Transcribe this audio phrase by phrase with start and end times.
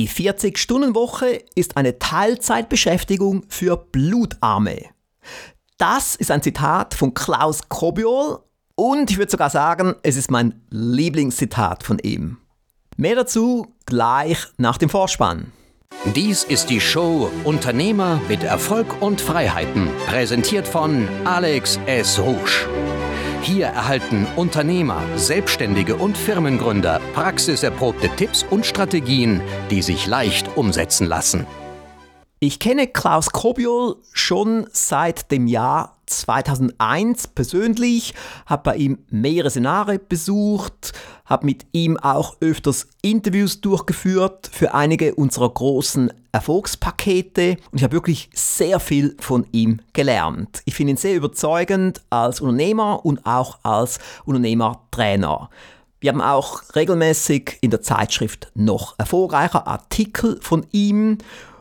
[0.00, 4.78] Die 40-Stunden-Woche ist eine Teilzeitbeschäftigung für Blutarme.
[5.76, 8.38] Das ist ein Zitat von Klaus Kobiol
[8.76, 12.38] und ich würde sogar sagen, es ist mein Lieblingszitat von ihm.
[12.96, 15.52] Mehr dazu gleich nach dem Vorspann.
[16.16, 22.18] Dies ist die Show Unternehmer mit Erfolg und Freiheiten, präsentiert von Alex S.
[22.18, 22.66] Rouge.
[23.42, 31.46] Hier erhalten Unternehmer, Selbstständige und Firmengründer praxiserprobte Tipps und Strategien, die sich leicht umsetzen lassen.
[32.42, 38.14] Ich kenne Klaus Kobiol schon seit dem Jahr 2001 persönlich,
[38.46, 40.94] habe bei ihm mehrere Seminare besucht,
[41.26, 47.92] habe mit ihm auch öfters Interviews durchgeführt für einige unserer großen Erfolgspakete und ich habe
[47.92, 50.62] wirklich sehr viel von ihm gelernt.
[50.64, 55.50] Ich finde ihn sehr überzeugend als Unternehmer und auch als Unternehmertrainer.
[56.00, 61.18] Wir haben auch regelmäßig in der Zeitschrift noch erfolgreicher Artikel von ihm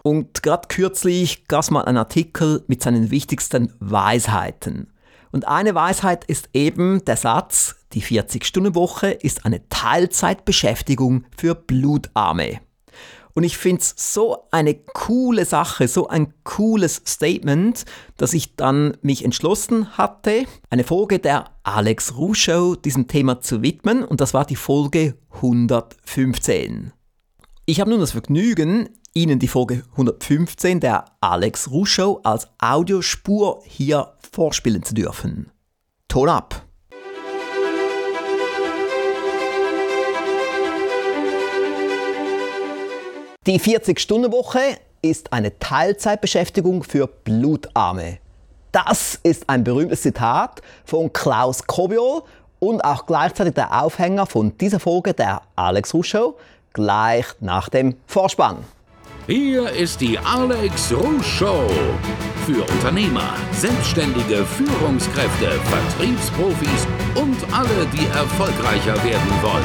[0.09, 4.91] und gerade kürzlich gab es mal einen Artikel mit seinen wichtigsten Weisheiten.
[5.31, 12.59] Und eine Weisheit ist eben der Satz, die 40-Stunden-Woche ist eine Teilzeitbeschäftigung für Blutarme.
[13.35, 17.85] Und ich finde es so eine coole Sache, so ein cooles Statement,
[18.17, 23.61] dass ich dann mich entschlossen hatte, eine Folge der Alex Ruh Show diesem Thema zu
[23.61, 24.03] widmen.
[24.03, 26.93] Und das war die Folge 115.
[27.69, 33.61] Ich habe nun das Vergnügen, Ihnen die Folge 115 der Alex Ruh Show als Audiospur
[33.65, 35.51] hier vorspielen zu dürfen.
[36.07, 36.65] Ton ab!
[43.47, 48.19] Die 40-Stunden-Woche ist eine Teilzeitbeschäftigung für Blutarme.
[48.71, 52.21] Das ist ein berühmtes Zitat von Klaus Kobiol
[52.59, 56.37] und auch gleichzeitig der Aufhänger von dieser Folge der Alex Ruh Show
[56.73, 58.57] gleich nach dem Vorspann.
[59.31, 61.69] Hier ist die Alex Rouge Show.
[62.47, 69.63] Für Unternehmer, Selbstständige, Führungskräfte, Vertriebsprofis und alle, die erfolgreicher werden wollen.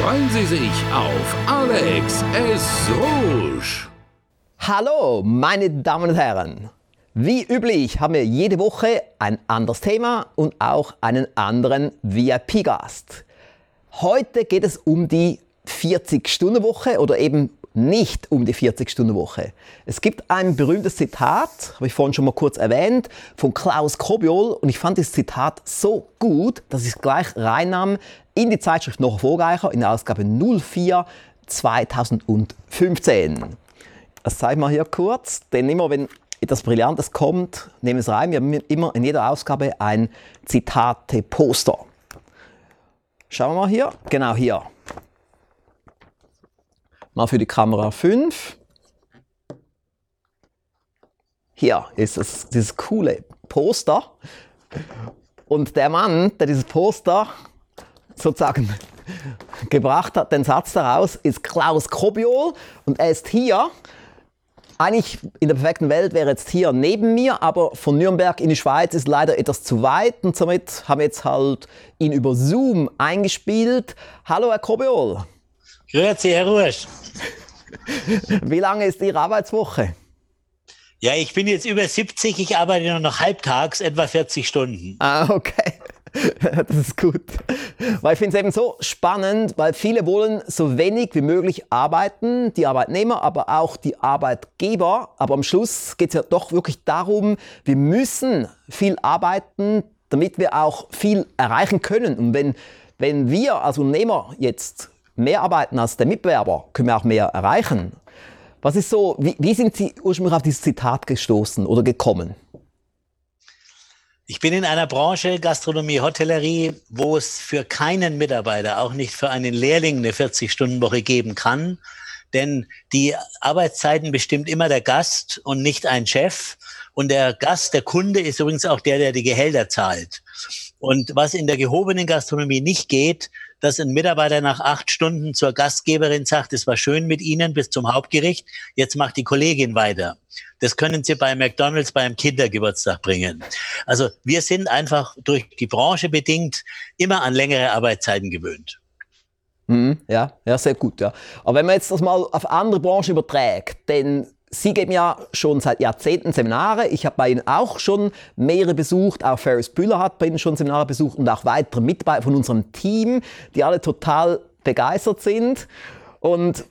[0.00, 2.66] Freuen Sie sich auf Alex S.
[2.98, 3.90] Rouge.
[4.60, 6.70] Hallo, meine Damen und Herren.
[7.12, 13.26] Wie üblich haben wir jede Woche ein anderes Thema und auch einen anderen VIP-Gast.
[14.00, 19.52] Heute geht es um die 40-Stunden-Woche oder eben nicht um die 40-Stunden-Woche.
[19.86, 24.52] Es gibt ein berühmtes Zitat, habe ich vorhin schon mal kurz erwähnt, von Klaus Kobiol
[24.52, 27.98] und ich fand das Zitat so gut, dass ich es gleich reinnahm
[28.34, 31.06] in die Zeitschrift noch erfolgreicher, in der Ausgabe 04
[31.46, 33.44] 2015.
[34.22, 36.08] Das zeige ich mal hier kurz, denn immer wenn
[36.40, 38.32] etwas Brillantes kommt, nehmen es rein.
[38.32, 40.08] Wir haben immer in jeder Ausgabe ein
[40.44, 41.78] Zitate-Poster.
[43.28, 44.62] Schauen wir mal hier, genau hier.
[47.14, 48.56] Mal für die Kamera 5.
[51.52, 54.12] Hier ist es, dieses coole Poster.
[55.46, 57.26] Und der Mann, der dieses Poster
[58.14, 58.66] sozusagen
[59.70, 62.54] gebracht hat, den Satz daraus, ist Klaus Kobiol.
[62.86, 63.68] Und er ist hier.
[64.78, 68.56] Eigentlich in der perfekten Welt wäre jetzt hier neben mir, aber von Nürnberg in die
[68.56, 71.68] Schweiz ist leider etwas zu weit und somit haben wir jetzt halt
[71.98, 73.94] ihn über Zoom eingespielt.
[74.24, 75.24] Hallo, Herr Kobiol.
[75.92, 76.86] Grüezi, Herr Rusch.
[78.44, 79.94] Wie lange ist Ihre Arbeitswoche?
[81.00, 84.96] Ja, ich bin jetzt über 70, ich arbeite nur noch halbtags, etwa 40 Stunden.
[85.00, 85.74] Ah, okay.
[86.68, 87.24] Das ist gut.
[88.00, 92.52] Weil ich finde es eben so spannend, weil viele wollen so wenig wie möglich arbeiten,
[92.54, 95.14] die Arbeitnehmer, aber auch die Arbeitgeber.
[95.18, 100.54] Aber am Schluss geht es ja doch wirklich darum, wir müssen viel arbeiten, damit wir
[100.54, 102.18] auch viel erreichen können.
[102.18, 102.54] Und wenn,
[102.98, 107.92] wenn wir als Unternehmer jetzt mehr arbeiten als der Mitbewerber, können wir auch mehr erreichen.
[108.60, 112.36] Was ist so, wie, wie sind Sie ursprünglich auf dieses Zitat gestoßen oder gekommen?
[114.26, 119.30] Ich bin in einer Branche, Gastronomie, Hotellerie, wo es für keinen Mitarbeiter, auch nicht für
[119.30, 121.78] einen Lehrling, eine 40-Stunden-Woche geben kann.
[122.32, 126.56] Denn die Arbeitszeiten bestimmt immer der Gast und nicht ein Chef.
[126.94, 130.22] Und der Gast, der Kunde ist übrigens auch der, der die Gehälter zahlt.
[130.78, 133.30] Und was in der gehobenen Gastronomie nicht geht,
[133.62, 137.70] dass ein Mitarbeiter nach acht Stunden zur Gastgeberin sagt, es war schön mit Ihnen bis
[137.70, 138.44] zum Hauptgericht,
[138.74, 140.18] jetzt macht die Kollegin weiter.
[140.58, 143.42] Das können Sie bei McDonald's beim Kindergeburtstag bringen.
[143.86, 146.64] Also wir sind einfach durch die Branche bedingt
[146.96, 148.80] immer an längere Arbeitszeiten gewöhnt.
[149.68, 151.00] Mhm, ja, ja, sehr gut.
[151.00, 151.12] Ja.
[151.44, 155.60] Aber wenn man jetzt das mal auf andere Branchen überträgt, denn Sie geben ja schon
[155.60, 156.86] seit Jahrzehnten Seminare.
[156.88, 159.24] Ich habe bei Ihnen auch schon mehrere besucht.
[159.24, 162.70] Auch Ferris Bühler hat bei Ihnen schon Seminare besucht und auch weitere Mitarbeiter von unserem
[162.72, 163.22] Team,
[163.54, 165.66] die alle total begeistert sind.
[166.20, 166.66] Und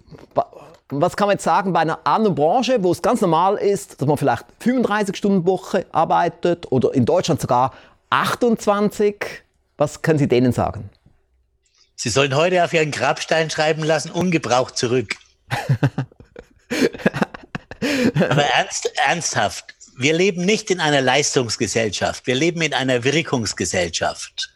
[0.89, 4.07] was kann man jetzt sagen bei einer anderen Branche, wo es ganz normal ist, dass
[4.07, 7.73] man vielleicht 35 Stunden Woche arbeitet oder in Deutschland sogar
[8.11, 9.43] 28?
[9.77, 10.91] Was können Sie denen sagen?
[11.95, 15.15] Sie sollen heute auf Ihren Grabstein schreiben lassen, ungebraucht zurück.
[18.15, 24.51] Aber ernst, ernsthaft, wir leben nicht in einer Leistungsgesellschaft, wir leben in einer Wirkungsgesellschaft.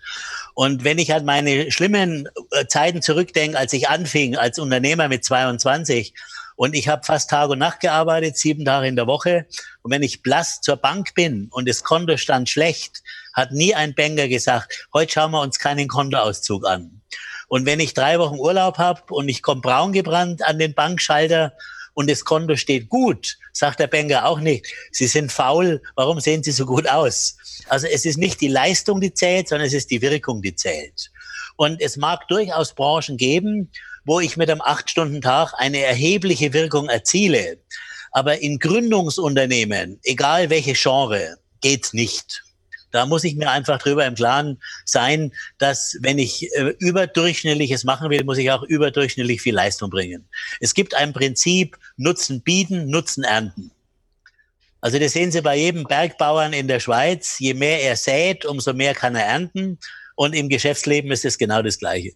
[0.54, 5.26] Und wenn ich an meine schlimmen äh, Zeiten zurückdenke, als ich anfing als Unternehmer mit
[5.26, 6.14] 22
[6.56, 9.48] und ich habe fast Tag und Nacht gearbeitet, sieben Tage in der Woche.
[9.82, 13.94] Und wenn ich blass zur Bank bin und das Konto stand schlecht, hat nie ein
[13.94, 17.02] Banker gesagt, heute schauen wir uns keinen Kontoauszug an.
[17.50, 21.52] Und wenn ich drei Wochen Urlaub habe und ich komme braun gebrannt an den Bankschalter
[21.96, 26.44] und das Konto steht gut, sagt der Banker auch nicht, Sie sind faul, warum sehen
[26.44, 27.38] Sie so gut aus?
[27.68, 31.10] Also es ist nicht die Leistung, die zählt, sondern es ist die Wirkung, die zählt.
[31.56, 33.72] Und es mag durchaus Branchen geben,
[34.04, 37.58] wo ich mit einem Acht-Stunden-Tag eine erhebliche Wirkung erziele.
[38.12, 42.45] Aber in Gründungsunternehmen, egal welche Genre, geht's nicht.
[42.96, 48.10] Da muss ich mir einfach drüber im Klaren sein, dass wenn ich äh, überdurchschnittliches machen
[48.10, 50.26] will, muss ich auch überdurchschnittlich viel Leistung bringen.
[50.62, 53.70] Es gibt ein Prinzip Nutzen bieten, Nutzen ernten.
[54.80, 57.38] Also das sehen Sie bei jedem Bergbauern in der Schweiz.
[57.40, 59.78] Je mehr er sät, umso mehr kann er ernten.
[60.16, 62.14] Und im Geschäftsleben ist es genau das Gleiche.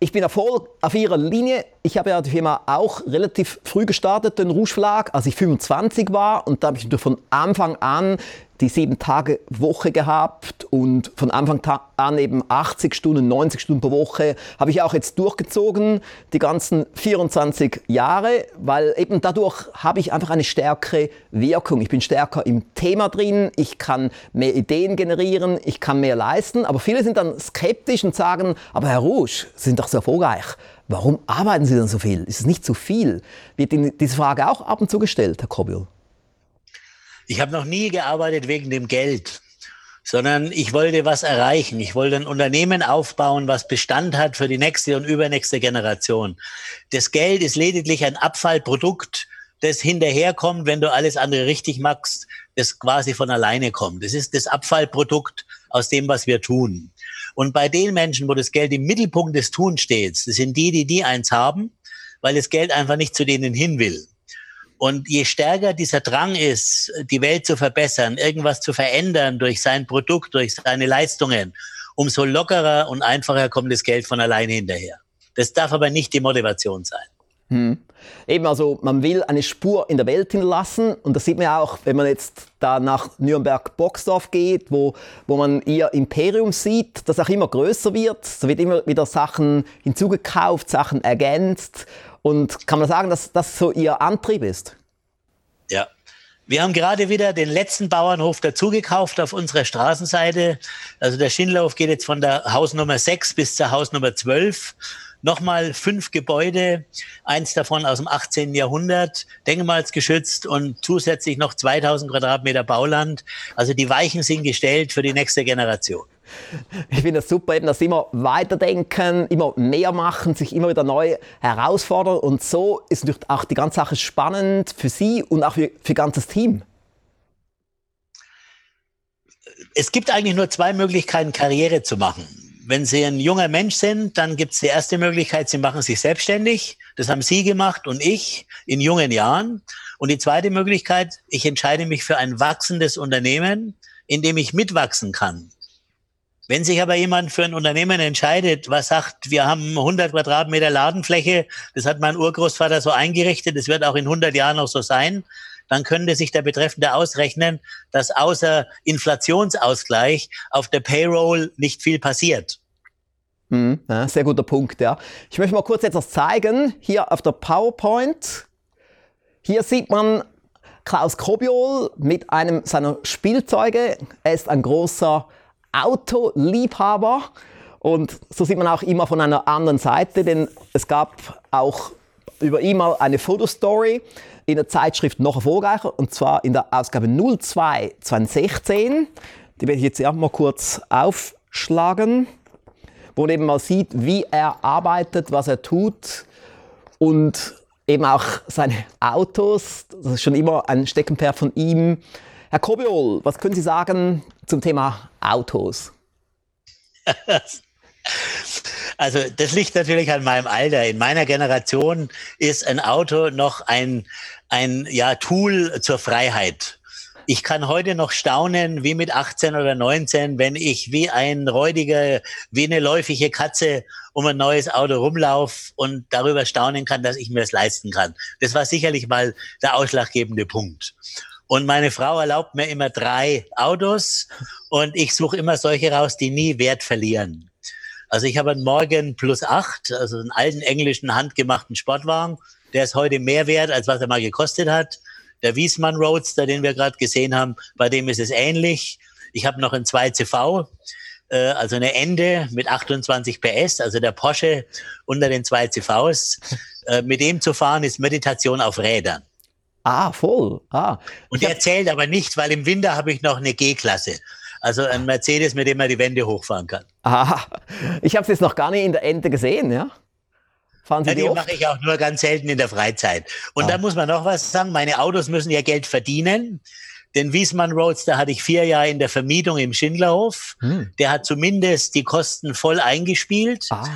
[0.00, 1.64] Ich bin voll auf Ihrer Linie.
[1.82, 6.12] Ich habe ja die Firma auch relativ früh gestartet, den Rouge Verlag, als ich 25
[6.12, 6.46] war.
[6.46, 8.18] Und da habe ich von Anfang an
[8.60, 11.60] die sieben Tage Woche gehabt und von Anfang
[11.96, 16.00] an eben 80 Stunden, 90 Stunden pro Woche habe ich auch jetzt durchgezogen,
[16.32, 21.80] die ganzen 24 Jahre, weil eben dadurch habe ich einfach eine stärkere Wirkung.
[21.80, 26.64] Ich bin stärker im Thema drin, ich kann mehr Ideen generieren, ich kann mehr leisten,
[26.64, 30.44] aber viele sind dann skeptisch und sagen, aber Herr Rouge, Sie sind doch so erfolgreich.
[30.88, 32.24] Warum arbeiten Sie dann so viel?
[32.24, 33.22] Ist es nicht zu viel?
[33.56, 35.86] Wird Ihnen diese Frage auch ab und zu gestellt, Herr Kobiel?
[37.30, 39.40] Ich habe noch nie gearbeitet wegen dem Geld,
[40.02, 41.78] sondern ich wollte was erreichen.
[41.78, 46.40] Ich wollte ein Unternehmen aufbauen, was Bestand hat für die nächste und übernächste Generation.
[46.90, 49.28] Das Geld ist lediglich ein Abfallprodukt,
[49.60, 54.02] das hinterherkommt, wenn du alles andere richtig machst, das quasi von alleine kommt.
[54.02, 56.90] Das ist das Abfallprodukt aus dem, was wir tun.
[57.36, 60.72] Und bei den Menschen, wo das Geld im Mittelpunkt des Tuns steht, das sind die,
[60.72, 61.70] die die eins haben,
[62.22, 64.04] weil das Geld einfach nicht zu denen hin will.
[64.80, 69.86] Und je stärker dieser Drang ist, die Welt zu verbessern, irgendwas zu verändern durch sein
[69.86, 71.52] Produkt, durch seine Leistungen,
[71.96, 74.96] umso lockerer und einfacher kommt das Geld von alleine hinterher.
[75.34, 77.06] Das darf aber nicht die Motivation sein.
[77.48, 77.78] Hm.
[78.26, 81.58] Eben, also man will eine Spur in der Welt hinterlassen und das sieht man ja
[81.60, 84.94] auch, wenn man jetzt da nach Nürnberg-Boxdorf geht, wo,
[85.26, 88.24] wo man ihr Imperium sieht, das auch immer größer wird.
[88.24, 91.86] Es wird immer wieder Sachen hinzugekauft, Sachen ergänzt
[92.22, 94.76] und kann man sagen, dass das so Ihr Antrieb ist?
[95.70, 95.88] Ja.
[96.46, 100.58] Wir haben gerade wieder den letzten Bauernhof dazugekauft auf unserer Straßenseite.
[100.98, 104.74] Also der Schindlerhof geht jetzt von der Hausnummer 6 bis zur Hausnummer 12
[105.22, 106.84] nochmal fünf Gebäude,
[107.24, 108.54] eins davon aus dem 18.
[108.54, 113.24] Jahrhundert, denkmalsgeschützt und zusätzlich noch 2000 Quadratmeter Bauland.
[113.56, 116.06] Also die Weichen sind gestellt für die nächste Generation.
[116.90, 120.84] Ich finde es super, eben, dass sie immer weiterdenken, immer mehr machen, sich immer wieder
[120.84, 122.18] neu herausfordern.
[122.18, 125.94] Und so ist natürlich auch die ganze Sache spannend für Sie und auch für, für
[125.94, 126.62] ganzes Team.
[129.74, 132.26] Es gibt eigentlich nur zwei Möglichkeiten, Karriere zu machen.
[132.66, 136.00] Wenn Sie ein junger Mensch sind, dann gibt es die erste Möglichkeit, Sie machen sich
[136.00, 136.78] selbstständig.
[136.96, 139.62] Das haben Sie gemacht und ich in jungen Jahren.
[139.98, 143.74] Und die zweite Möglichkeit, ich entscheide mich für ein wachsendes Unternehmen,
[144.06, 145.50] in dem ich mitwachsen kann.
[146.50, 151.46] Wenn sich aber jemand für ein Unternehmen entscheidet, was sagt, wir haben 100 Quadratmeter Ladenfläche,
[151.76, 155.22] das hat mein Urgroßvater so eingerichtet, das wird auch in 100 Jahren noch so sein,
[155.68, 157.60] dann könnte sich der Betreffende ausrechnen,
[157.92, 162.58] dass außer Inflationsausgleich auf der Payroll nicht viel passiert.
[163.50, 164.98] Mhm, ja, sehr guter Punkt, ja.
[165.30, 168.46] Ich möchte mal kurz etwas zeigen, hier auf der PowerPoint.
[169.42, 170.24] Hier sieht man
[170.84, 173.98] Klaus Kobiol mit einem seiner Spielzeuge.
[174.24, 175.28] Er ist ein großer
[175.72, 177.22] Autoliebhaber.
[177.78, 181.92] Und so sieht man auch immer von einer anderen Seite, denn es gab auch
[182.40, 184.02] über ihn mal eine Fotostory
[184.46, 189.08] in der Zeitschrift noch erfolgreicher, und zwar in der Ausgabe 02 2016.
[189.60, 192.26] Die werde ich jetzt ja mal kurz aufschlagen,
[193.14, 196.24] wo man eben mal sieht, wie er arbeitet, was er tut
[196.98, 197.54] und
[197.86, 199.86] eben auch seine Autos.
[200.02, 201.98] Das ist schon immer ein Steckenpferd von ihm.
[202.52, 205.92] Herr Kobiol, was können Sie sagen zum Thema Autos?
[208.96, 210.84] Also das liegt natürlich an meinem Alter.
[210.84, 214.06] In meiner Generation ist ein Auto noch ein,
[214.50, 216.80] ein ja, Tool zur Freiheit.
[217.24, 222.20] Ich kann heute noch staunen, wie mit 18 oder 19, wenn ich wie ein räudiger,
[222.50, 227.30] wie eine läufige Katze um ein neues Auto rumlaufe und darüber staunen kann, dass ich
[227.30, 228.14] mir das leisten kann.
[228.40, 230.94] Das war sicherlich mal der ausschlaggebende Punkt.
[231.50, 234.28] Und meine Frau erlaubt mir immer drei Autos
[234.68, 237.50] und ich suche immer solche raus, die nie Wert verlieren.
[238.08, 242.38] Also ich habe einen Morgan Plus 8, also einen alten englischen handgemachten Sportwagen.
[242.72, 245.00] Der ist heute mehr wert, als was er mal gekostet hat.
[245.42, 249.00] Der Wiesmann Roadster, den wir gerade gesehen haben, bei dem ist es ähnlich.
[249.32, 250.68] Ich habe noch einen 2CV,
[251.30, 254.66] äh, also eine Ende mit 28 PS, also der Porsche
[255.04, 256.38] unter den 2CVs.
[256.86, 259.24] Äh, mit dem zu fahren ist Meditation auf Rädern.
[259.82, 260.60] Ah, voll.
[260.70, 260.98] Ah.
[261.30, 264.20] Und der zählt aber nicht, weil im Winter habe ich noch eine G-Klasse.
[264.60, 266.84] Also ein Mercedes, mit dem man die Wände hochfahren kann.
[267.02, 267.40] Ah,
[268.02, 269.90] ich habe es jetzt noch gar nicht in der Ente gesehen, ja?
[270.84, 273.24] Fahren Sie ja, die, die mache ich auch nur ganz selten in der Freizeit.
[273.54, 273.68] Und ah.
[273.68, 276.60] da muss man noch was sagen, meine Autos müssen ja Geld verdienen.
[277.14, 280.56] Den Wiesmann Roadster hatte ich vier Jahre in der Vermietung im Schindlerhof.
[280.60, 280.92] Hm.
[280.98, 283.66] Der hat zumindest die Kosten voll eingespielt.
[283.70, 283.88] Ah.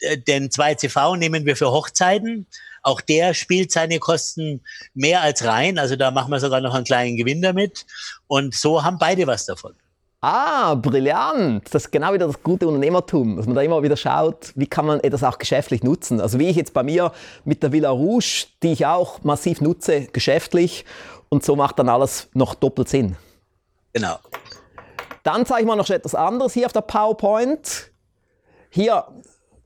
[0.00, 2.46] Äh, den 2CV nehmen wir für Hochzeiten.
[2.88, 4.62] Auch der spielt seine Kosten
[4.94, 5.78] mehr als rein.
[5.78, 7.84] Also da machen wir sogar noch einen kleinen Gewinn damit.
[8.28, 9.74] Und so haben beide was davon.
[10.22, 11.66] Ah, brillant.
[11.66, 14.86] Das ist genau wieder das gute Unternehmertum, dass man da immer wieder schaut, wie kann
[14.86, 16.18] man etwas auch geschäftlich nutzen.
[16.18, 17.12] Also wie ich jetzt bei mir
[17.44, 20.86] mit der Villa Rouge, die ich auch massiv nutze, geschäftlich.
[21.28, 23.16] Und so macht dann alles noch doppelt Sinn.
[23.92, 24.16] Genau.
[25.24, 27.92] Dann zeige ich mal noch etwas anderes hier auf der PowerPoint.
[28.70, 29.04] Hier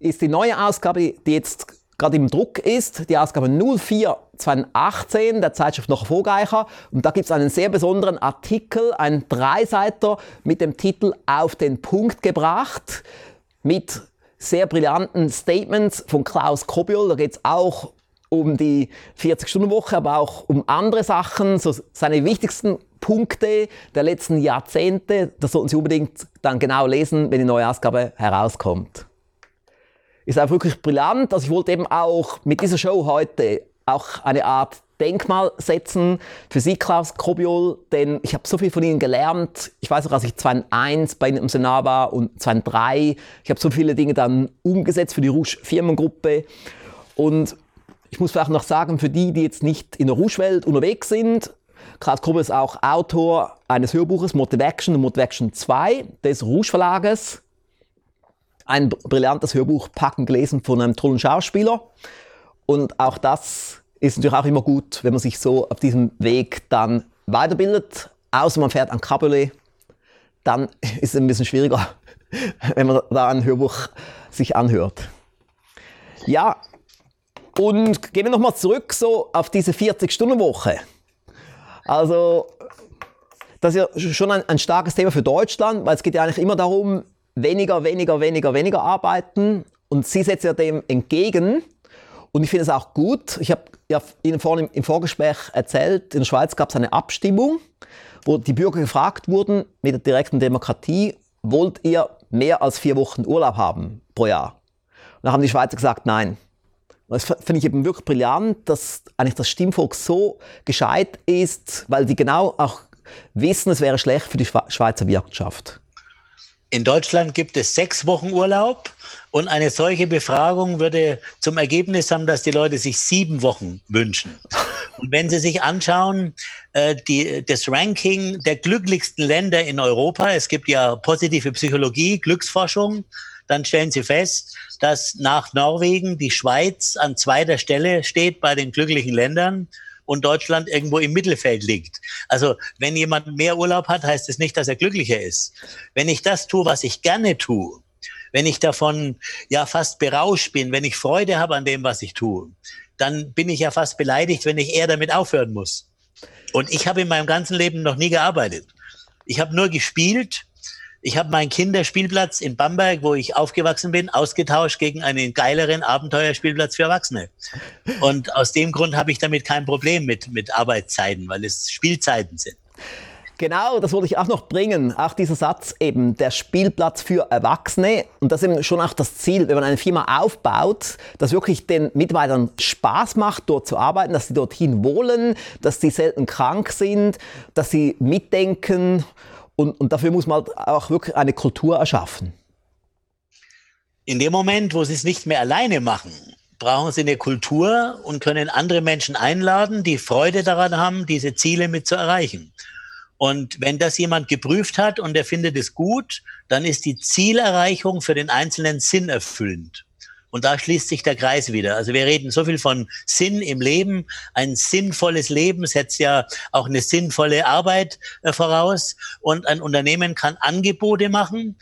[0.01, 5.53] ist die neue Ausgabe, die jetzt gerade im Druck ist, die Ausgabe 04 2018 der
[5.53, 6.67] Zeitschrift noch Vorgeicher.
[6.91, 11.81] Und da gibt es einen sehr besonderen Artikel, einen Dreiseiter mit dem Titel Auf den
[11.81, 13.05] Punkt gebracht,
[13.63, 14.03] mit
[14.37, 17.09] sehr brillanten Statements von Klaus Kobiol.
[17.09, 17.93] Da geht es auch
[18.31, 18.89] um die
[19.21, 25.35] 40-Stunden-Woche, aber auch um andere Sachen, so seine wichtigsten Punkte der letzten Jahrzehnte.
[25.39, 29.07] Das sollten Sie unbedingt dann genau lesen, wenn die neue Ausgabe herauskommt
[30.27, 31.33] ist auch wirklich brillant.
[31.33, 36.61] Also ich wollte eben auch mit dieser Show heute auch eine Art Denkmal setzen für
[36.61, 39.73] Sie, Klaus Kobiol, denn ich habe so viel von Ihnen gelernt.
[39.81, 43.59] Ich weiß auch, als ich 2001 bei Ihnen im Seminar war und 2003, ich habe
[43.59, 46.45] so viele Dinge dann umgesetzt für die Rouge Firmengruppe.
[47.17, 47.57] Und
[48.11, 51.53] ich muss vielleicht noch sagen, für die, die jetzt nicht in der Rouge-Welt unterwegs sind,
[51.99, 57.43] Klaus Kobiol ist auch Autor eines Hörbuches Motivation und Motivation 2 des Rouge Verlages
[58.73, 61.83] ein brillantes Hörbuch packen gelesen von einem tollen Schauspieler.
[62.65, 66.69] Und auch das ist natürlich auch immer gut, wenn man sich so auf diesem Weg
[66.71, 68.09] dann weiterbildet.
[68.31, 69.53] Außer man fährt ein Cabriolet,
[70.43, 70.71] dann
[71.03, 71.87] ist es ein bisschen schwieriger,
[72.75, 73.89] wenn man da ein Hörbuch
[74.31, 75.11] sich anhört.
[76.27, 76.57] Ja,
[77.59, 80.79] und gehen wir nochmal zurück so auf diese 40-Stunden-Woche.
[81.85, 82.47] Also,
[83.61, 86.39] das ist ja schon ein, ein starkes Thema für Deutschland, weil es geht ja eigentlich
[86.39, 89.65] immer darum, weniger, weniger, weniger, weniger arbeiten.
[89.89, 91.63] Und sie setzt ja dem entgegen.
[92.33, 93.39] Und ich finde es auch gut.
[93.41, 97.61] Ich habe ja Ihnen vorhin im Vorgespräch erzählt, in der Schweiz gab es eine Abstimmung,
[98.25, 103.27] wo die Bürger gefragt wurden, mit der direkten Demokratie, wollt ihr mehr als vier Wochen
[103.27, 104.63] Urlaub haben pro Jahr?
[105.17, 106.39] Und da haben die Schweizer gesagt, nein.
[107.09, 112.07] Und das finde ich eben wirklich brillant, dass eigentlich das Stimmvolk so gescheit ist, weil
[112.07, 112.81] die genau auch
[113.35, 115.82] wissen, es wäre schlecht für die Schweizer Wirtschaft.
[116.73, 118.91] In Deutschland gibt es sechs Wochen Urlaub
[119.31, 124.39] und eine solche Befragung würde zum Ergebnis haben, dass die Leute sich sieben Wochen wünschen.
[124.97, 126.33] Und wenn Sie sich anschauen,
[126.73, 133.05] äh, die, das Ranking der glücklichsten Länder in Europa, es gibt ja positive Psychologie, Glücksforschung,
[133.49, 138.73] dann stellen Sie fest, dass nach Norwegen die Schweiz an zweiter Stelle steht bei den
[138.73, 139.69] glücklichen Ländern
[140.05, 142.01] und Deutschland irgendwo im Mittelfeld liegt.
[142.29, 145.55] Also wenn jemand mehr Urlaub hat, heißt es nicht, dass er glücklicher ist.
[145.95, 147.83] Wenn ich das tue, was ich gerne tue,
[148.33, 149.17] wenn ich davon
[149.49, 152.51] ja fast berauscht bin, wenn ich Freude habe an dem, was ich tue,
[152.97, 155.89] dann bin ich ja fast beleidigt, wenn ich eher damit aufhören muss.
[156.53, 158.67] Und ich habe in meinem ganzen Leben noch nie gearbeitet.
[159.25, 160.47] Ich habe nur gespielt
[161.03, 166.77] ich habe meinen Kinderspielplatz in Bamberg, wo ich aufgewachsen bin, ausgetauscht gegen einen geileren Abenteuerspielplatz
[166.77, 167.29] für Erwachsene.
[168.01, 172.39] Und aus dem Grund habe ich damit kein Problem mit, mit Arbeitszeiten, weil es Spielzeiten
[172.39, 172.57] sind.
[173.39, 174.97] Genau, das wollte ich auch noch bringen.
[174.97, 178.05] Auch dieser Satz eben, der Spielplatz für Erwachsene.
[178.21, 181.67] Und das ist eben schon auch das Ziel, wenn man eine Firma aufbaut, dass wirklich
[181.67, 186.71] den Mitarbeitern Spaß macht, dort zu arbeiten, dass sie dorthin wollen, dass sie selten krank
[186.71, 187.19] sind,
[187.55, 189.05] dass sie mitdenken
[189.57, 192.33] und, und dafür muss man halt auch wirklich eine Kultur erschaffen.
[194.05, 196.13] In dem Moment, wo sie es nicht mehr alleine machen,
[196.59, 201.69] brauchen sie eine Kultur und können andere Menschen einladen, die Freude daran haben, diese Ziele
[201.69, 202.53] mit zu erreichen.
[203.19, 208.01] Und wenn das jemand geprüft hat und er findet es gut, dann ist die Zielerreichung
[208.01, 209.85] für den Einzelnen sinnerfüllend.
[210.33, 211.77] Und da schließt sich der Kreis wieder.
[211.77, 214.07] Also wir reden so viel von Sinn im Leben.
[214.33, 218.97] Ein sinnvolles Leben setzt ja auch eine sinnvolle Arbeit äh, voraus.
[219.21, 221.59] Und ein Unternehmen kann Angebote machen,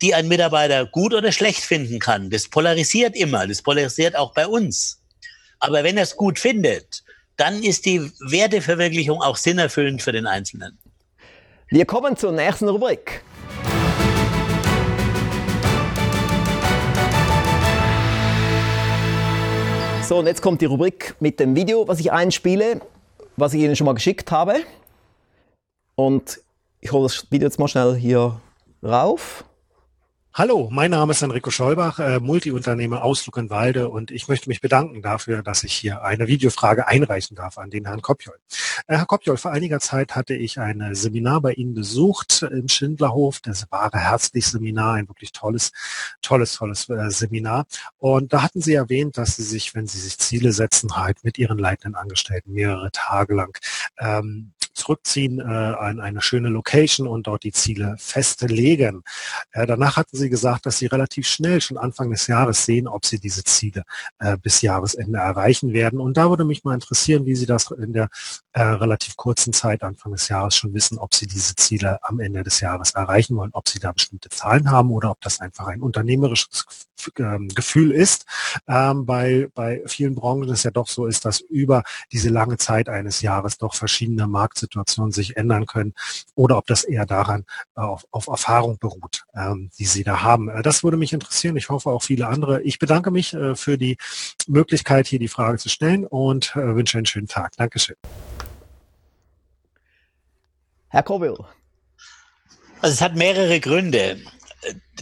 [0.00, 2.30] die ein Mitarbeiter gut oder schlecht finden kann.
[2.30, 3.46] Das polarisiert immer.
[3.46, 5.02] Das polarisiert auch bei uns.
[5.58, 7.04] Aber wenn er es gut findet,
[7.36, 10.78] dann ist die Werteverwirklichung auch sinnerfüllend für den Einzelnen.
[11.68, 13.22] Wir kommen zur nächsten Rubrik.
[20.04, 22.82] So, und jetzt kommt die Rubrik mit dem Video, was ich einspiele,
[23.38, 24.56] was ich Ihnen schon mal geschickt habe.
[25.94, 26.42] Und
[26.82, 28.38] ich hole das Video jetzt mal schnell hier
[28.82, 29.46] rauf.
[30.36, 35.00] Hallo, mein Name ist Enrico Scheubach, äh, Multiunternehmer aus Luckenwalde und ich möchte mich bedanken
[35.00, 38.34] dafür, dass ich hier eine Videofrage einreichen darf an den Herrn Kopjol.
[38.88, 43.38] Äh, Herr Kopjol, vor einiger Zeit hatte ich ein Seminar bei Ihnen besucht im Schindlerhof,
[43.42, 45.70] das wahre herzlich Seminar, ein wirklich tolles,
[46.20, 47.66] tolles, tolles äh, Seminar.
[47.98, 51.38] Und da hatten Sie erwähnt, dass Sie sich, wenn Sie sich Ziele setzen, halt mit
[51.38, 53.56] Ihren leitenden Angestellten mehrere Tage lang
[54.00, 59.02] ähm, zurückziehen äh, an eine schöne Location und dort die Ziele festlegen.
[59.52, 63.06] Äh, danach hatten Sie gesagt, dass Sie relativ schnell schon Anfang des Jahres sehen, ob
[63.06, 63.84] Sie diese Ziele
[64.18, 66.00] äh, bis Jahresende erreichen werden.
[66.00, 68.08] Und da würde mich mal interessieren, wie Sie das in der
[68.52, 72.42] äh, relativ kurzen Zeit Anfang des Jahres schon wissen, ob Sie diese Ziele am Ende
[72.42, 75.82] des Jahres erreichen wollen, ob Sie da bestimmte Zahlen haben oder ob das einfach ein
[75.82, 76.64] unternehmerisches
[77.18, 78.24] ähm, Gefühl ist.
[78.66, 82.88] Ähm, bei, bei vielen Branchen ist ja doch so ist, dass über diese lange Zeit
[82.88, 85.94] eines Jahres doch verschiedene Markt Situationen sich ändern können
[86.34, 87.44] oder ob das eher daran
[87.76, 90.48] äh, auf, auf Erfahrung beruht, ähm, die Sie da haben.
[90.48, 91.56] Äh, das würde mich interessieren.
[91.56, 92.62] Ich hoffe auch viele andere.
[92.62, 93.96] Ich bedanke mich äh, für die
[94.46, 97.52] Möglichkeit, hier die Frage zu stellen und äh, wünsche einen schönen Tag.
[97.56, 97.96] Dankeschön.
[100.88, 101.36] Herr Kobil.
[102.80, 104.20] Also es hat mehrere Gründe.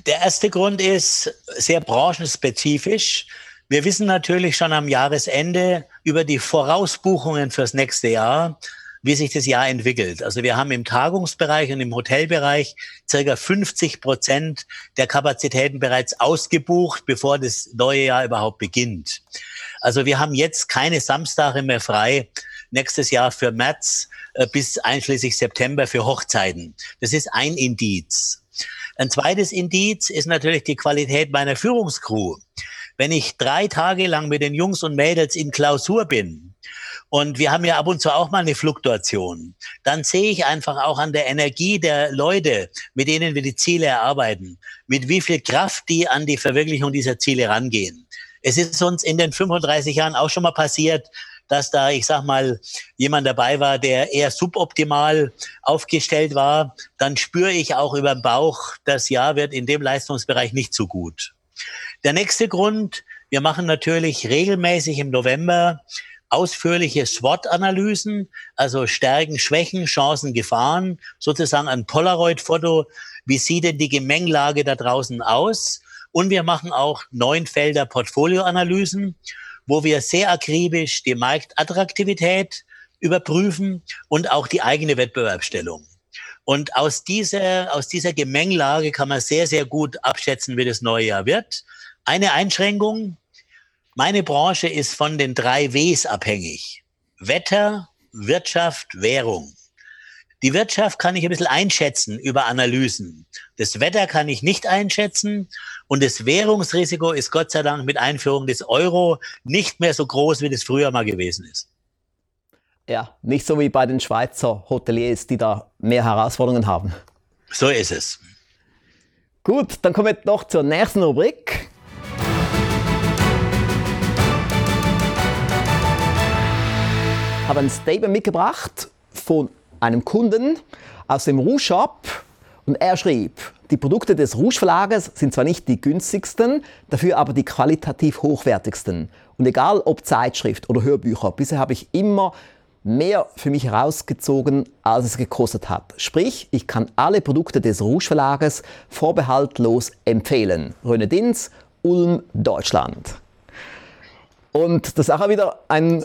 [0.06, 3.26] Der erste Grund ist sehr branchenspezifisch.
[3.68, 8.58] Wir wissen natürlich schon am Jahresende über die Vorausbuchungen fürs nächste Jahr
[9.02, 10.22] wie sich das Jahr entwickelt.
[10.22, 12.76] Also wir haben im Tagungsbereich und im Hotelbereich
[13.08, 19.22] circa 50 Prozent der Kapazitäten bereits ausgebucht, bevor das neue Jahr überhaupt beginnt.
[19.80, 22.28] Also wir haben jetzt keine Samstage mehr frei.
[22.70, 26.74] Nächstes Jahr für März äh, bis einschließlich September für Hochzeiten.
[27.00, 28.42] Das ist ein Indiz.
[28.96, 32.36] Ein zweites Indiz ist natürlich die Qualität meiner Führungskrew.
[32.96, 36.51] Wenn ich drei Tage lang mit den Jungs und Mädels in Klausur bin,
[37.12, 39.54] und wir haben ja ab und zu auch mal eine Fluktuation.
[39.82, 43.84] Dann sehe ich einfach auch an der Energie der Leute, mit denen wir die Ziele
[43.84, 48.08] erarbeiten, mit wie viel Kraft die an die Verwirklichung dieser Ziele rangehen.
[48.40, 51.06] Es ist uns in den 35 Jahren auch schon mal passiert,
[51.48, 52.58] dass da, ich sag mal,
[52.96, 58.76] jemand dabei war, der eher suboptimal aufgestellt war, dann spüre ich auch über den Bauch,
[58.84, 61.34] das Jahr wird in dem Leistungsbereich nicht so gut.
[62.04, 65.80] Der nächste Grund, wir machen natürlich regelmäßig im November
[66.32, 72.86] ausführliche SWOT-Analysen, also Stärken, Schwächen, Chancen, Gefahren, sozusagen ein Polaroid-Foto.
[73.26, 75.80] Wie sieht denn die Gemengelage da draußen aus?
[76.10, 79.14] Und wir machen auch neun Felder Portfolioanalysen,
[79.66, 82.64] wo wir sehr akribisch die Marktattraktivität
[83.00, 85.86] überprüfen und auch die eigene Wettbewerbsstellung.
[86.44, 91.06] Und aus dieser, aus dieser Gemengelage kann man sehr, sehr gut abschätzen, wie das neue
[91.06, 91.64] Jahr wird.
[92.04, 93.16] Eine Einschränkung,
[93.94, 96.82] meine Branche ist von den drei Ws abhängig.
[97.18, 99.54] Wetter, Wirtschaft, Währung.
[100.42, 103.26] Die Wirtschaft kann ich ein bisschen einschätzen über Analysen.
[103.58, 105.48] Das Wetter kann ich nicht einschätzen
[105.86, 110.40] und das Währungsrisiko ist Gott sei Dank mit Einführung des Euro nicht mehr so groß,
[110.40, 111.68] wie das früher mal gewesen ist.
[112.88, 116.92] Ja, nicht so wie bei den Schweizer Hoteliers, die da mehr Herausforderungen haben.
[117.52, 118.18] So ist es.
[119.44, 121.68] Gut, dann kommen wir noch zur nächsten Rubrik.
[127.52, 130.58] Habe ein Statement mitgebracht von einem Kunden
[131.06, 131.98] aus dem Rouge Shop
[132.64, 133.38] und er schrieb,
[133.70, 139.10] die Produkte des Rouge Verlages sind zwar nicht die günstigsten, dafür aber die qualitativ hochwertigsten.
[139.36, 142.32] Und egal ob Zeitschrift oder Hörbücher, bisher habe ich immer
[142.84, 145.92] mehr für mich herausgezogen, als es gekostet hat.
[145.98, 150.74] Sprich, ich kann alle Produkte des Rouge Verlages vorbehaltlos empfehlen.
[150.86, 151.50] Röne Dins,
[151.82, 153.16] Ulm, Deutschland.
[154.52, 156.02] Und das ist auch wieder ein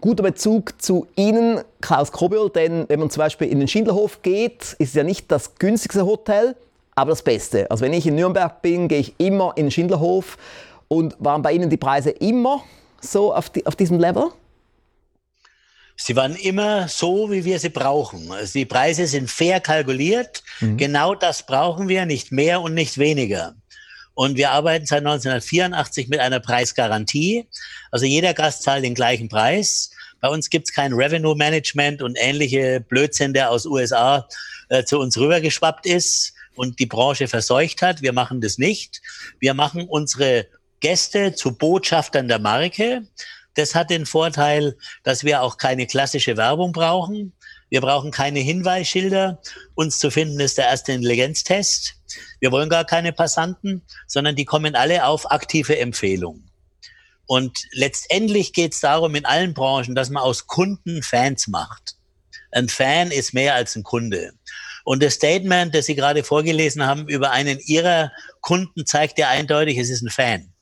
[0.00, 4.74] guter Bezug zu Ihnen, Klaus Kobiol, denn wenn man zum Beispiel in den Schindlerhof geht,
[4.78, 6.56] ist es ja nicht das günstigste Hotel,
[6.94, 7.70] aber das Beste.
[7.70, 10.36] Also wenn ich in Nürnberg bin, gehe ich immer in den Schindlerhof
[10.88, 12.62] und waren bei Ihnen die Preise immer
[13.00, 14.30] so auf, die, auf diesem Level?
[15.96, 18.32] Sie waren immer so, wie wir sie brauchen.
[18.32, 20.42] Also die Preise sind fair kalkuliert.
[20.60, 20.78] Mhm.
[20.78, 23.54] Genau das brauchen wir, nicht mehr und nicht weniger.
[24.14, 27.46] Und wir arbeiten seit 1984 mit einer Preisgarantie.
[27.90, 29.90] Also jeder Gast zahlt den gleichen Preis.
[30.20, 34.28] Bei uns gibt es kein Revenue Management und ähnliche Blödsinn, der aus USA
[34.68, 38.02] äh, zu uns rübergeschwappt ist und die Branche verseucht hat.
[38.02, 39.00] Wir machen das nicht.
[39.38, 40.46] Wir machen unsere
[40.80, 43.06] Gäste zu Botschaftern der Marke.
[43.54, 47.32] Das hat den Vorteil, dass wir auch keine klassische Werbung brauchen.
[47.68, 49.40] Wir brauchen keine Hinweisschilder.
[49.74, 51.94] Uns zu finden ist der erste Intelligenztest.
[52.38, 56.44] Wir wollen gar keine Passanten, sondern die kommen alle auf aktive Empfehlung.
[57.26, 61.94] Und letztendlich geht es darum in allen Branchen, dass man aus Kunden Fans macht.
[62.50, 64.32] Ein Fan ist mehr als ein Kunde.
[64.84, 69.78] Und das Statement, das Sie gerade vorgelesen haben über einen Ihrer Kunden, zeigt ja eindeutig,
[69.78, 70.52] es ist ein Fan.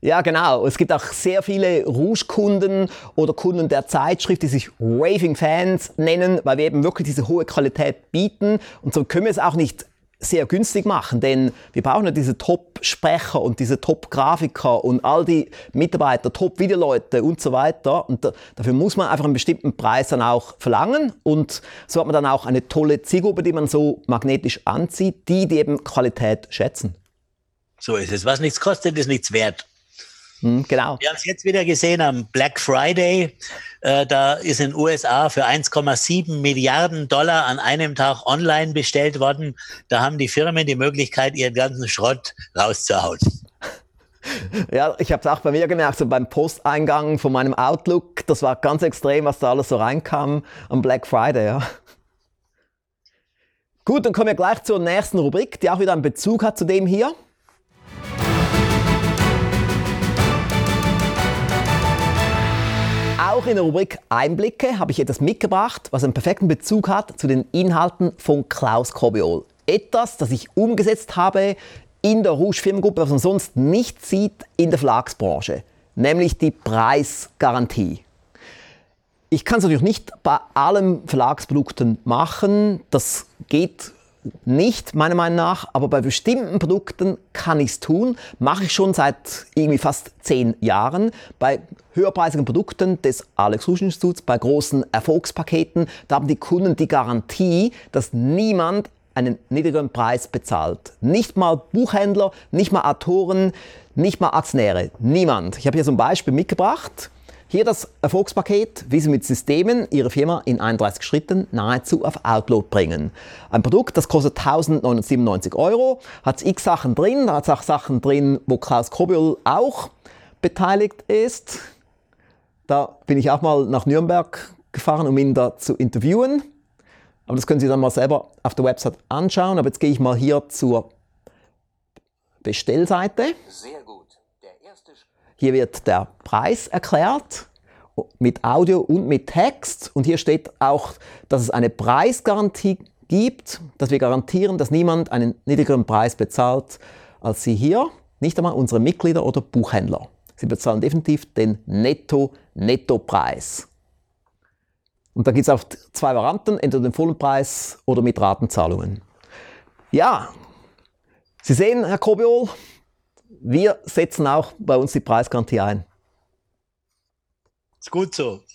[0.00, 0.66] Ja, genau.
[0.66, 6.58] Es gibt auch sehr viele Rouge-Kunden oder Kunden der Zeitschrift, die sich Raving-Fans nennen, weil
[6.58, 8.58] wir eben wirklich diese hohe Qualität bieten.
[8.80, 9.86] Und so können wir es auch nicht
[10.22, 15.50] sehr günstig machen, denn wir brauchen ja diese Top-Sprecher und diese Top-Grafiker und all die
[15.72, 18.08] Mitarbeiter, Top-Videoleute und so weiter.
[18.08, 22.06] Und da, dafür muss man einfach einen bestimmten Preis dann auch verlangen und so hat
[22.06, 26.46] man dann auch eine tolle Zielgruppe, die man so magnetisch anzieht, die, die eben Qualität
[26.50, 26.94] schätzen.
[27.80, 28.24] So ist es.
[28.24, 29.66] Was nichts kostet, ist nichts wert.
[30.42, 30.98] Hm, genau.
[31.00, 33.36] Wir haben es jetzt wieder gesehen am Black Friday.
[33.80, 39.20] Äh, da ist in den USA für 1,7 Milliarden Dollar an einem Tag online bestellt
[39.20, 39.56] worden.
[39.88, 43.18] Da haben die Firmen die Möglichkeit, ihren ganzen Schrott rauszuhauen.
[44.70, 48.40] Ja, ich habe es auch bei mir gemerkt, so beim Posteingang von meinem Outlook, das
[48.40, 51.44] war ganz extrem, was da alles so reinkam am Black Friday.
[51.44, 51.62] Ja.
[53.84, 56.64] Gut, dann kommen wir gleich zur nächsten Rubrik, die auch wieder einen Bezug hat zu
[56.64, 57.16] dem hier.
[63.24, 67.28] Auch in der Rubrik Einblicke habe ich etwas mitgebracht, was einen perfekten Bezug hat zu
[67.28, 69.44] den Inhalten von Klaus Kobiol.
[69.64, 71.54] Etwas, das ich umgesetzt habe
[72.00, 75.62] in der Rouge Firmengruppe, was man sonst nicht sieht in der Verlagsbranche,
[75.94, 78.04] nämlich die Preisgarantie.
[79.30, 83.92] Ich kann es natürlich nicht bei allen Verlagsprodukten machen, das geht
[84.44, 88.16] nicht, meiner Meinung nach, aber bei bestimmten Produkten kann ich es tun.
[88.38, 91.10] Mache ich schon seit irgendwie fast zehn Jahren.
[91.38, 91.60] Bei
[91.94, 97.72] höherpreisigen Produkten des Alex Rusch Instituts, bei großen Erfolgspaketen, da haben die Kunden die Garantie,
[97.90, 100.92] dass niemand einen niedrigeren Preis bezahlt.
[101.00, 103.52] Nicht mal Buchhändler, nicht mal Autoren,
[103.94, 104.90] nicht mal Aktionäre.
[105.00, 105.58] Niemand.
[105.58, 107.10] Ich habe hier so ein Beispiel mitgebracht.
[107.52, 112.68] Hier das Erfolgspaket, wie Sie mit Systemen Ihre Firma in 31 Schritten nahezu auf Outload
[112.70, 113.10] bringen.
[113.50, 118.40] Ein Produkt, das kostet 1997 Euro, hat x Sachen drin, da hat auch Sachen drin,
[118.46, 119.90] wo Klaus Kobiol auch
[120.40, 121.58] beteiligt ist.
[122.68, 126.42] Da bin ich auch mal nach Nürnberg gefahren, um ihn da zu interviewen.
[127.26, 129.58] Aber das können Sie dann mal selber auf der Website anschauen.
[129.58, 130.88] Aber jetzt gehe ich mal hier zur
[132.42, 133.34] Bestellseite.
[133.46, 134.01] Sehr gut.
[135.42, 137.48] Hier wird der Preis erklärt
[138.20, 139.90] mit Audio und mit Text.
[139.92, 140.92] Und hier steht auch,
[141.28, 142.78] dass es eine Preisgarantie
[143.08, 146.78] gibt, dass wir garantieren, dass niemand einen niedrigeren Preis bezahlt
[147.20, 150.06] als Sie hier, nicht einmal unsere Mitglieder oder Buchhändler.
[150.36, 153.66] Sie bezahlen definitiv den Netto-Netto-Preis.
[155.12, 159.02] Und da gibt es auch zwei Varianten, entweder den vollen Preis oder mit Ratenzahlungen.
[159.90, 160.28] Ja,
[161.42, 162.48] Sie sehen, Herr Kobiol,
[163.40, 165.84] wir setzen auch bei uns die Preisgarantie ein.
[167.80, 168.40] Ist gut so.